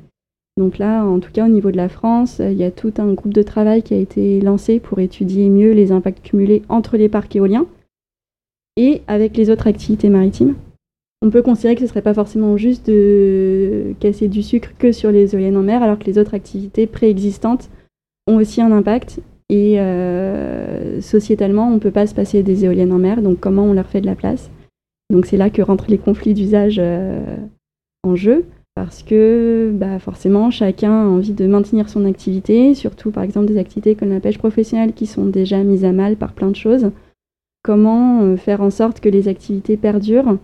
Donc 0.57 0.79
là, 0.79 1.05
en 1.05 1.21
tout 1.21 1.31
cas 1.33 1.47
au 1.47 1.49
niveau 1.49 1.71
de 1.71 1.77
la 1.77 1.89
France, 1.89 2.41
il 2.41 2.57
y 2.57 2.65
a 2.65 2.71
tout 2.71 2.93
un 2.99 3.13
groupe 3.13 3.33
de 3.33 3.43
travail 3.43 3.83
qui 3.83 3.95
a 3.95 3.99
été 3.99 4.41
lancé 4.41 4.81
pour 4.81 4.99
étudier 4.99 5.49
mieux 5.49 5.73
les 5.73 5.93
impacts 5.93 6.23
cumulés 6.23 6.63
entre 6.69 6.97
les 6.97 7.09
parcs 7.09 7.35
éoliens 7.37 7.67
et 8.77 9.03
avec 9.07 9.37
les 9.37 9.51
autres 9.51 9.67
activités 9.67 10.09
maritimes. 10.09 10.55
On 11.23 11.31
peut 11.31 11.43
considérer 11.43 11.75
que 11.75 11.81
ce 11.81 11.85
ne 11.85 11.89
serait 11.91 12.03
pas 12.03 12.15
forcément 12.15 12.57
juste 12.57 12.87
de 12.87 13.95
casser 14.01 14.29
du 14.29 14.43
sucre 14.43 14.71
que 14.79 14.91
sur 14.91 15.11
les 15.11 15.35
éoliennes 15.35 15.59
en 15.59 15.63
mer, 15.63 15.83
alors 15.83 15.99
que 15.99 16.05
les 16.05 16.19
autres 16.19 16.35
activités 16.35 16.87
préexistantes 16.87 17.69
ont 18.27 18.37
aussi 18.37 18.63
un 18.63 18.73
impact. 18.73 19.21
Et 19.51 19.81
euh, 19.81 21.01
sociétalement, 21.03 21.69
on 21.69 21.75
ne 21.75 21.79
peut 21.79 21.91
pas 21.91 22.07
se 22.07 22.15
passer 22.15 22.43
des 22.43 22.65
éoliennes 22.65 22.93
en 22.93 22.99
mer, 22.99 23.21
donc 23.21 23.39
comment 23.39 23.65
on 23.65 23.75
leur 23.75 23.87
fait 23.87 24.01
de 24.01 24.07
la 24.07 24.15
place? 24.15 24.51
Donc 25.11 25.27
c'est 25.27 25.37
là 25.37 25.51
que 25.51 25.61
rentrent 25.61 25.91
les 25.91 25.99
conflits 25.99 26.35
d'usage 26.35 26.77
euh, 26.79 27.37
en 28.05 28.15
jeu, 28.15 28.47
parce 28.77 29.03
que 29.03 29.73
bah, 29.75 29.99
forcément, 29.99 30.51
chacun 30.51 30.93
a 30.93 31.07
envie 31.07 31.33
de 31.33 31.47
maintenir 31.47 31.89
son 31.89 32.05
activité, 32.05 32.75
surtout 32.75 33.11
par 33.11 33.25
exemple 33.25 33.47
des 33.47 33.59
activités 33.59 33.97
comme 33.97 34.11
la 34.11 34.21
pêche 34.21 34.39
professionnelle 34.39 34.93
qui 34.93 35.07
sont 35.07 35.27
déjà 35.27 35.63
mises 35.65 35.85
à 35.85 35.93
mal 35.93 36.17
par 36.17 36.33
plein 36.33 36.51
de 36.51 36.57
choses. 36.57 36.93
Comment 37.63 38.23
euh, 38.23 38.37
faire 38.37 38.63
en 38.63 38.71
sorte 38.71 39.01
que 39.01 39.09
les 39.09 39.29
activités 39.29 39.77
perdurent 39.77 40.39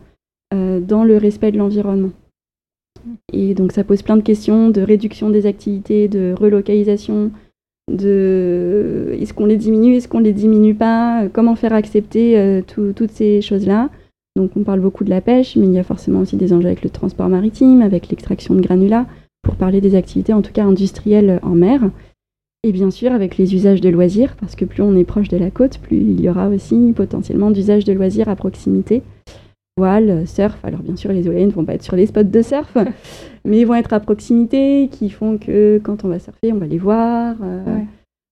euh, 0.52 0.80
dans 0.80 1.04
le 1.04 1.16
respect 1.16 1.52
de 1.52 1.58
l'environnement. 1.58 2.10
Et 3.32 3.54
donc 3.54 3.70
ça 3.70 3.84
pose 3.84 4.02
plein 4.02 4.16
de 4.16 4.22
questions 4.22 4.68
de 4.68 4.80
réduction 4.80 5.30
des 5.30 5.46
activités, 5.46 6.08
de 6.08 6.34
relocalisation, 6.36 7.30
de 7.90 9.14
est-ce 9.20 9.32
qu'on 9.32 9.46
les 9.46 9.56
diminue, 9.56 9.94
est-ce 9.94 10.08
qu'on 10.08 10.18
les 10.18 10.32
diminue 10.32 10.74
pas, 10.74 11.28
comment 11.32 11.54
faire 11.54 11.72
accepter 11.72 12.62
toutes 12.66 13.12
ces 13.12 13.40
choses-là. 13.40 13.90
Donc 14.36 14.52
on 14.56 14.62
parle 14.62 14.80
beaucoup 14.80 15.02
de 15.02 15.10
la 15.10 15.20
pêche, 15.20 15.56
mais 15.56 15.66
il 15.66 15.72
y 15.72 15.78
a 15.78 15.84
forcément 15.84 16.20
aussi 16.20 16.36
des 16.36 16.52
enjeux 16.52 16.68
avec 16.68 16.84
le 16.84 16.90
transport 16.90 17.28
maritime, 17.28 17.82
avec 17.82 18.08
l'extraction 18.08 18.54
de 18.54 18.60
granulats, 18.60 19.06
pour 19.42 19.56
parler 19.56 19.80
des 19.80 19.94
activités 19.94 20.32
en 20.32 20.42
tout 20.42 20.52
cas 20.52 20.64
industrielles 20.64 21.40
en 21.42 21.54
mer. 21.54 21.80
Et 22.62 22.72
bien 22.72 22.90
sûr 22.90 23.12
avec 23.12 23.36
les 23.36 23.54
usages 23.54 23.80
de 23.80 23.88
loisirs, 23.88 24.36
parce 24.40 24.54
que 24.54 24.64
plus 24.64 24.82
on 24.82 24.96
est 24.96 25.04
proche 25.04 25.28
de 25.28 25.36
la 25.36 25.50
côte, 25.50 25.78
plus 25.78 25.96
il 25.96 26.20
y 26.20 26.28
aura 26.28 26.48
aussi 26.48 26.92
potentiellement 26.94 27.50
d'usages 27.50 27.84
de 27.84 27.92
loisirs 27.92 28.28
à 28.28 28.36
proximité 28.36 29.02
voile, 29.78 30.26
surf. 30.26 30.58
Alors 30.64 30.80
bien 30.80 30.96
sûr, 30.96 31.12
les 31.12 31.26
éoliennes 31.26 31.48
ne 31.48 31.52
vont 31.52 31.64
pas 31.64 31.74
être 31.74 31.82
sur 31.82 31.96
les 31.96 32.06
spots 32.06 32.22
de 32.22 32.42
surf, 32.42 32.76
mais 33.44 33.60
ils 33.60 33.66
vont 33.66 33.74
être 33.74 33.92
à 33.92 34.00
proximité, 34.00 34.88
qui 34.90 35.10
font 35.10 35.36
que 35.36 35.78
quand 35.84 36.04
on 36.04 36.08
va 36.08 36.18
surfer, 36.18 36.52
on 36.52 36.58
va 36.58 36.66
les 36.66 36.78
voir. 36.78 37.36
Euh. 37.42 37.80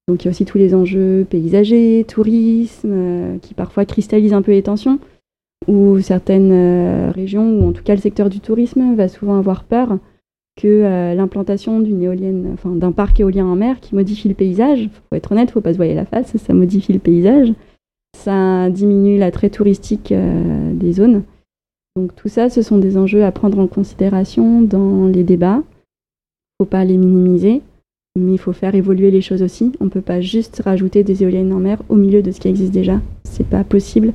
Donc 0.09 0.23
il 0.23 0.25
y 0.27 0.29
a 0.29 0.31
aussi 0.31 0.47
tous 0.47 0.59
les 0.59 0.75
enjeux 0.75 1.27
paysagers, 1.29 2.07
tourisme, 2.09 2.91
euh, 2.91 3.39
qui 3.39 3.53
parfois 3.53 3.85
cristallisent 3.85 4.33
un 4.33 4.41
peu 4.41 4.53
les 4.53 4.63
tensions, 4.63 4.99
ou 5.69 6.01
certaines 6.01 6.53
euh, 6.53 7.11
régions, 7.11 7.59
ou 7.59 7.69
en 7.69 7.73
tout 7.73 7.83
cas 7.83 7.95
le 7.95 8.01
secteur 8.01 8.29
du 8.31 8.41
tourisme, 8.41 8.95
va 8.95 9.09
souvent 9.09 9.39
avoir 9.39 9.65
peur 9.65 9.99
que 10.57 11.15
l'implantation 11.17 11.81
d'une 11.81 12.01
éolienne, 12.01 12.51
enfin 12.55 12.71
d'un 12.71 12.93
parc 12.93 13.19
éolien 13.19 13.45
en 13.45 13.57
mer 13.57 13.81
qui 13.81 13.97
modifie 13.97 14.29
le 14.29 14.35
paysage, 14.35 14.89
faut 14.93 15.17
être 15.17 15.33
honnête, 15.33 15.51
faut 15.51 15.61
pas 15.61 15.73
se 15.73 15.79
voiler 15.79 15.95
la 15.95 16.05
face, 16.05 16.37
ça 16.37 16.55
modifie 16.55 16.93
le 16.93 17.01
paysage, 17.01 17.53
ça 18.17 18.71
diminue 18.71 19.19
l'attrait 19.19 19.51
touristique 19.51 20.15
des 20.15 20.93
zones. 20.93 21.25
Donc 21.97 22.15
tout 22.17 22.29
ça, 22.29 22.51
ce 22.51 22.63
sont 22.63 22.79
des 22.79 22.97
enjeux 22.97 23.25
à 23.25 23.31
prendre 23.31 23.59
en 23.59 23.69
considération 23.69 24.63
dans 24.63 25.07
les 25.07 25.23
débats. 25.23 25.63
Il 25.63 26.65
faut 26.65 26.69
pas 26.69 26.85
les 26.85 26.97
minimiser, 26.97 27.63
mais 28.19 28.33
il 28.33 28.39
faut 28.39 28.53
faire 28.53 28.75
évoluer 28.75 29.11
les 29.13 29.21
choses 29.21 29.43
aussi. 29.43 29.73
On 29.81 29.85
ne 29.85 29.91
peut 29.91 30.01
pas 30.01 30.21
juste 30.21 30.61
rajouter 30.65 31.05
des 31.05 31.23
éoliennes 31.23 31.53
en 31.53 31.61
mer 31.61 31.83
au 31.89 31.95
milieu 31.95 32.23
de 32.23 32.33
ce 32.33 32.41
qui 32.41 32.49
existe 32.49 32.73
déjà. 32.73 33.01
C'est 33.25 33.47
pas 33.47 33.63
possible, 33.65 34.13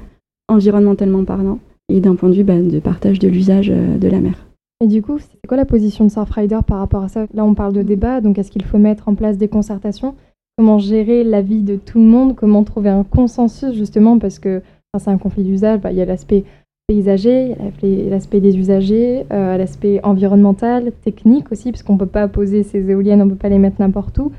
environnementalement 0.50 1.24
parlant, 1.24 1.60
et 1.88 2.02
d'un 2.02 2.16
point 2.16 2.30
de 2.30 2.36
vue 2.36 2.44
bah, 2.44 2.60
de 2.60 2.80
partage 2.80 3.20
de 3.20 3.30
l'usage 3.30 3.70
euh, 3.70 3.98
de 3.98 4.08
la 4.10 4.20
mer. 4.20 4.46
Et 4.82 4.88
du 4.88 5.02
coup, 5.02 5.20
c'est 5.20 5.48
quoi 5.48 5.58
la 5.58 5.66
position 5.66 6.06
de 6.06 6.10
Surfrider 6.10 6.60
par 6.66 6.80
rapport 6.80 7.04
à 7.04 7.08
ça? 7.08 7.26
Là, 7.34 7.46
on 7.46 7.54
parle 7.54 7.74
de 7.74 7.82
débat, 7.82 8.22
donc 8.22 8.38
est-ce 8.38 8.52
qu'il 8.52 8.64
faut 8.64 8.78
mettre 8.78 9.08
en 9.08 9.16
place 9.16 9.38
des 9.38 9.48
concertations? 9.48 10.16
Comment 10.58 10.78
gérer 10.78 11.24
la 11.24 11.42
vie 11.42 11.62
de 11.62 11.76
tout 11.76 12.00
le 12.00 12.06
monde? 12.06 12.36
Comment 12.36 12.64
trouver 12.64 12.90
un 12.90 13.04
consensus, 13.04 13.74
justement, 13.74 14.20
parce 14.20 14.40
que 14.40 14.62
c'est 14.98 15.10
un 15.10 15.18
conflit 15.18 15.44
d'usage, 15.44 15.80
bah, 15.80 15.92
il 15.92 15.98
y 15.98 16.02
a 16.02 16.06
l'aspect 16.06 16.44
paysager, 16.88 17.56
l'aspect 18.10 18.40
des 18.40 18.58
usagers, 18.58 19.26
euh, 19.32 19.58
l'aspect 19.58 20.04
environnemental, 20.04 20.92
technique 21.04 21.52
aussi, 21.52 21.72
parce 21.72 21.84
qu'on 21.84 21.94
ne 21.94 22.00
peut 22.00 22.08
pas 22.08 22.28
poser 22.28 22.64
ces 22.64 22.90
éoliennes, 22.90 23.22
on 23.22 23.26
ne 23.26 23.30
peut 23.30 23.36
pas 23.36 23.50
les 23.50 23.60
mettre 23.60 23.80
n'importe 23.80 24.18
où. 24.18 24.32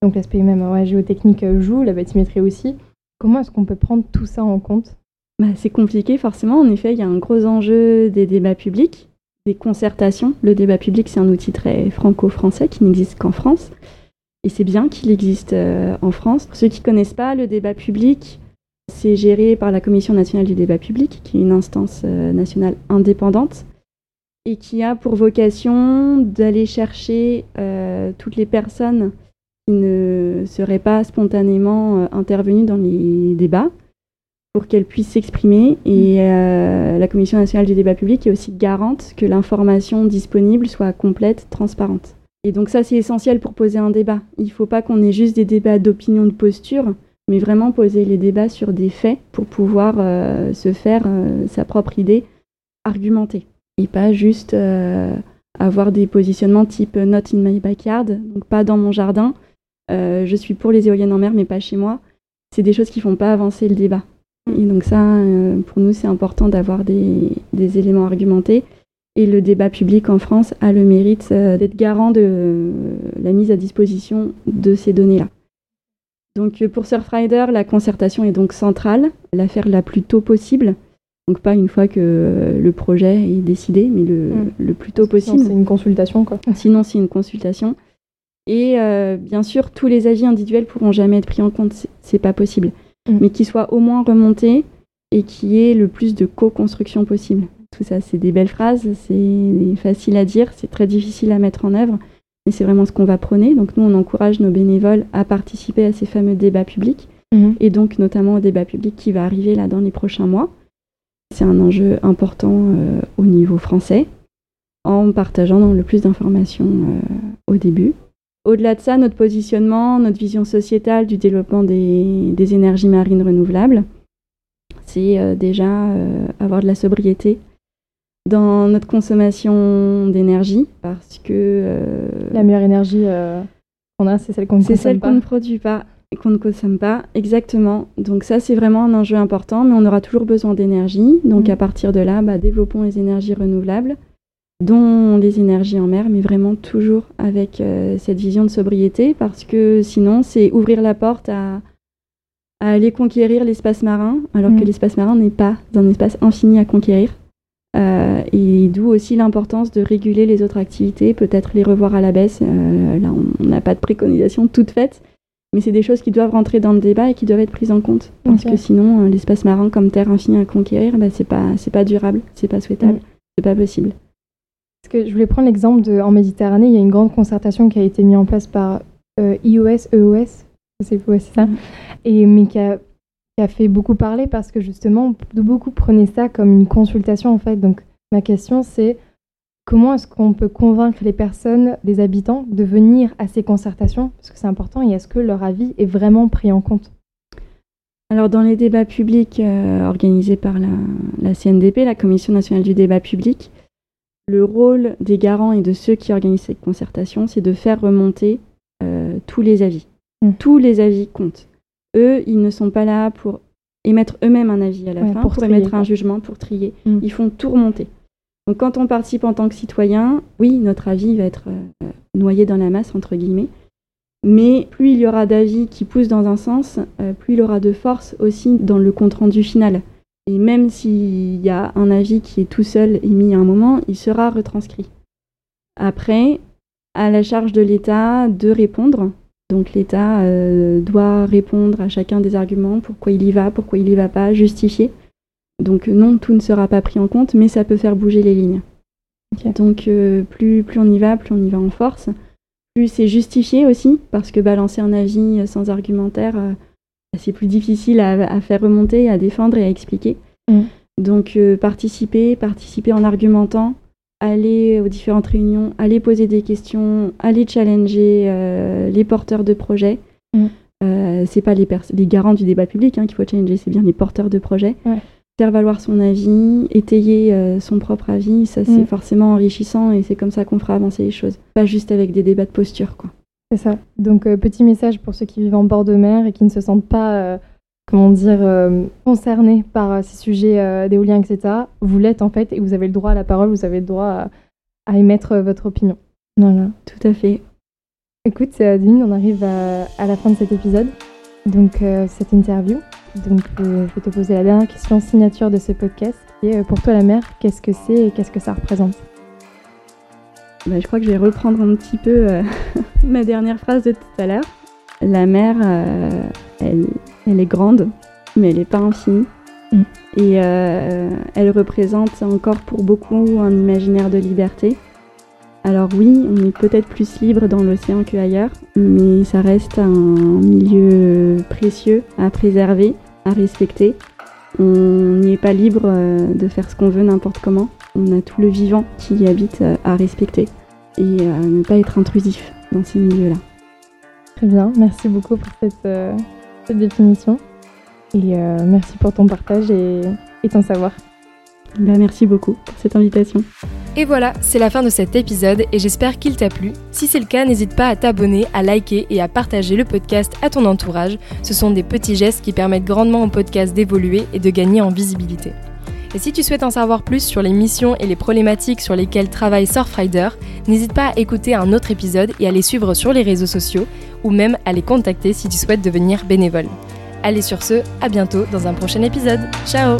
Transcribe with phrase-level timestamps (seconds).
[0.00, 2.76] Donc l'aspect même géotechnique euh, joue, la bathymétrie aussi.
[3.18, 4.96] Comment est-ce qu'on peut prendre tout ça en compte?
[5.38, 6.60] Bah, C'est compliqué forcément.
[6.60, 9.08] En effet, il y a un gros enjeu des débats publics,
[9.46, 10.34] des concertations.
[10.42, 13.70] Le débat public, c'est un outil très franco-français qui n'existe qu'en France.
[14.44, 16.46] Et c'est bien qu'il existe euh, en France.
[16.46, 18.40] Pour ceux qui ne connaissent pas le débat public,
[18.92, 22.76] c'est géré par la Commission nationale du débat public, qui est une instance euh, nationale
[22.88, 23.64] indépendante
[24.44, 29.12] et qui a pour vocation d'aller chercher euh, toutes les personnes
[29.66, 33.70] qui ne seraient pas spontanément intervenues dans les débats
[34.52, 35.78] pour qu'elles puissent s'exprimer.
[35.84, 41.46] Et la Commission nationale du débat public est aussi garante que l'information disponible soit complète,
[41.50, 42.16] transparente.
[42.44, 44.20] Et donc ça, c'est essentiel pour poser un débat.
[44.38, 46.94] Il ne faut pas qu'on ait juste des débats d'opinion, de posture
[47.28, 51.64] mais vraiment poser les débats sur des faits pour pouvoir euh, se faire euh, sa
[51.64, 52.24] propre idée
[52.84, 53.46] argumentée.
[53.76, 55.14] Et pas juste euh,
[55.58, 59.34] avoir des positionnements type not in my backyard, donc pas dans mon jardin,
[59.90, 62.00] je suis pour les éoliennes en mer mais pas chez moi.
[62.54, 64.02] C'est des choses qui font pas avancer le débat.
[64.56, 65.20] Et donc ça,
[65.66, 68.64] pour nous, c'est important d'avoir des, des, éléments argumentés.
[69.16, 72.70] Et le débat public en France a le mérite d'être garant de
[73.20, 75.28] la mise à disposition de ces données-là.
[76.38, 80.76] Donc euh, pour Surfrider, la concertation est donc centrale, la faire la plus tôt possible.
[81.26, 84.30] Donc pas une fois que euh, le projet est décidé, mais le,
[84.60, 84.74] mm.
[84.74, 85.40] plus tôt possible.
[85.40, 86.38] C'est une consultation quoi.
[86.54, 87.74] Sinon c'est une consultation.
[88.46, 92.18] Et euh, bien sûr, tous les avis individuels pourront jamais être pris en compte, c'est
[92.20, 92.70] pas possible.
[93.08, 93.18] Mm.
[93.20, 94.64] Mais qu'ils soient au moins remontés
[95.10, 97.46] et qu'il y ait le plus de co-construction possible.
[97.76, 101.64] Tout ça, c'est des belles phrases, c'est facile à dire, c'est très difficile à mettre
[101.64, 101.98] en œuvre.
[102.46, 103.54] Et c'est vraiment ce qu'on va prôner.
[103.54, 107.56] Donc nous, on encourage nos bénévoles à participer à ces fameux débats publics, mhm.
[107.60, 110.48] et donc notamment au débat public qui va arriver là dans les prochains mois.
[111.34, 114.06] C'est un enjeu important euh, au niveau français,
[114.84, 117.92] en partageant le plus d'informations euh, au début.
[118.44, 123.84] Au-delà de ça, notre positionnement, notre vision sociétale du développement des, énergies marines renouvelables,
[124.86, 125.88] c'est euh, déjà
[126.40, 127.38] avoir de la sobriété
[128.28, 133.42] dans notre consommation d'énergie parce que euh, la meilleure énergie euh,
[133.98, 134.76] qu'on a c'est celle qu'on ne consomme pas.
[134.76, 137.88] C'est celle qu'on ne produit pas et qu'on ne consomme pas exactement.
[137.96, 141.20] Donc ça c'est vraiment un enjeu important mais on aura toujours besoin d'énergie.
[141.24, 141.52] Donc mm.
[141.52, 143.96] à partir de là, bah, développons les énergies renouvelables
[144.60, 149.44] dont les énergies en mer mais vraiment toujours avec euh, cette vision de sobriété parce
[149.44, 151.60] que sinon c'est ouvrir la porte à,
[152.60, 154.66] aller conquérir l'espace marin alors que mm.
[154.66, 157.10] l'espace marin n'est pas un espace infini à conquérir
[158.32, 162.40] et d'où aussi l'importance de réguler les autres activités, peut-être les revoir à la baisse.
[162.40, 165.00] là, on n'a pas de préconisation toute faite,
[165.54, 167.72] mais c'est des choses qui doivent rentrer dans le débat et qui doivent être prises
[167.72, 168.12] en compte.
[168.24, 172.20] Parce que sinon, l'espace marin comme terre infinie à conquérir, bah, c'est pas, pas durable,
[172.34, 173.02] c'est pas souhaitable, mm.
[173.36, 173.92] c'est pas possible.
[174.82, 177.68] Parce que je voulais prendre l'exemple de en Méditerranée, il y a une grande concertation
[177.68, 178.80] qui a été mise en place par
[179.18, 180.44] euh, IOS, EOS,
[180.80, 181.56] c'est ça, mm.
[182.04, 182.78] et, mais qui a,
[183.48, 187.56] fait beaucoup parler parce que justement, beaucoup prenaient ça comme une consultation en fait.
[187.56, 188.96] Donc ma question c'est
[189.64, 194.10] comment est-ce qu'on peut convaincre les personnes, les habitants, de venir à ces concertations?
[194.16, 196.90] Parce que c'est important et est-ce que leur avis est vraiment pris en compte?
[198.10, 200.68] Alors dans les débats publics euh, organisés par la,
[201.20, 203.50] la, CNDP, la Commission nationale du débat public,
[204.28, 208.38] le rôle des garants et de ceux qui organisent cette concertation, c'est de faire remonter
[208.82, 209.86] euh, tous les avis.
[210.22, 210.32] Mm.
[210.38, 211.48] Tous les avis comptent.
[211.96, 213.40] Eux, ils ne sont pas là pour
[213.84, 216.74] émettre eux-mêmes un avis à la fin, pour, émettre un jugement, pour trier.
[216.84, 216.98] Mm.
[217.02, 217.86] Ils font tout remonter.
[218.46, 222.44] Donc quand on participe en tant que citoyen, oui, notre avis va être euh, noyé
[222.44, 223.48] dans la masse, entre guillemets.
[224.26, 227.42] Mais plus il y aura d'avis qui poussent dans un sens, euh, plus il y
[227.42, 229.80] aura de force aussi dans le compte-rendu final.
[230.28, 233.80] Et même s'il y a un avis qui est tout seul émis à un moment,
[233.88, 234.90] il sera retranscrit.
[235.80, 236.38] Après,
[236.92, 239.10] à la charge de l'État de répondre.
[239.48, 243.86] Donc l'État euh, doit répondre à chacun des arguments, pourquoi il y va, pourquoi il
[243.86, 244.92] n'y va pas, justifier.
[245.62, 248.34] Donc non, tout ne sera pas pris en compte, mais ça peut faire bouger les
[248.34, 248.60] lignes.
[249.54, 252.10] Donc euh, plus, plus on y va, plus on y va en force.
[252.74, 256.52] Plus c'est justifié aussi, parce que balancer un avis sans argumentaire, euh,
[257.16, 260.16] c'est plus difficile à, faire remonter, à défendre et à expliquer.
[260.50, 260.62] Mm.
[260.98, 263.74] Donc euh, participer, participer en argumentant,
[264.20, 269.98] aller aux différentes réunions, aller poser des questions, aller challenger euh, les porteurs de projets.
[270.34, 270.46] Mm.
[270.84, 273.82] Euh, c'est pas les, les, garants du débat public hein, qu'il faut challenger, c'est bien
[273.82, 274.76] les porteurs de projets.
[275.38, 278.86] Faire valoir son avis, étayer son propre avis, ça c'est mm.
[278.86, 281.38] forcément enrichissant et c'est comme ça qu'on fera avancer les choses.
[281.54, 282.96] Pas juste avec des débats de posture.
[282.96, 283.10] quoi.
[283.50, 283.78] C'est ça.
[283.96, 286.50] Donc, euh, petit message pour ceux qui vivent en bord de mer et qui ne
[286.50, 287.38] se sentent pas, euh,
[287.86, 291.54] comment dire, euh, concernés par ces sujets d'éolien, etc.
[291.80, 293.86] Vous l'êtes en fait et vous avez le droit à la parole, vous avez le
[293.86, 294.28] droit
[294.86, 295.96] à, émettre votre opinion.
[296.36, 297.40] Voilà, tout à fait.
[298.26, 300.88] Écoute, Adeline, on arrive à, la fin de cet épisode,
[301.46, 302.80] donc cette interview.
[303.26, 306.18] Donc, je vais te poser la dernière question signature de ce podcast.
[306.42, 308.96] Et pour toi, la mer, qu'est-ce que c'est et qu'est-ce que ça représente?
[310.66, 312.26] Bah, je crois que je vais reprendre un petit peu
[313.08, 314.44] ma dernière phrase de tout à l'heure.
[315.00, 316.10] La mer, euh,
[316.60, 317.88] elle, est grande,
[318.36, 319.26] mais elle n'est pas infinie.
[319.72, 319.82] Mm.
[320.16, 324.76] Et euh, elle représente encore pour beaucoup un imaginaire de liberté.
[325.64, 331.36] Alors oui, on est peut-être plus libre dans l'océan qu'ailleurs, mais ça reste un milieu
[331.50, 332.94] précieux à préserver,
[333.24, 333.94] à respecter.
[334.58, 335.92] On n'y est pas libre
[336.34, 337.68] de faire ce qu'on veut n'importe comment.
[337.94, 340.46] On a tout le vivant qui y habite à respecter
[340.96, 343.36] et à ne pas être intrusif dans ces milieux-là.
[344.36, 346.16] Très bien, merci beaucoup pour cette, euh,
[346.70, 347.38] définition
[348.14, 350.02] et euh, merci pour ton partage et,
[350.50, 350.92] ton savoir.
[351.78, 353.42] Ben, merci beaucoup pour cette invitation.
[353.96, 356.72] Et voilà, c'est la fin de cet épisode et j'espère qu'il t'a plu.
[356.90, 360.32] Si c'est le cas, n'hésite pas à t'abonner, à liker et à partager le podcast
[360.40, 361.18] à ton entourage.
[361.42, 364.90] Ce sont des petits gestes qui permettent grandement au podcast d'évoluer et de gagner en
[364.90, 365.52] visibilité.
[366.14, 369.28] Et si tu souhaites en savoir plus sur les missions et les problématiques sur lesquelles
[369.28, 370.28] travaille Surfrider,
[370.66, 373.86] n'hésite pas à écouter un autre épisode et à les suivre sur les réseaux sociaux
[374.24, 376.66] ou même à les contacter si tu souhaites devenir bénévole.
[377.22, 379.40] Allez sur ce, à bientôt dans un prochain épisode.
[379.66, 379.98] Ciao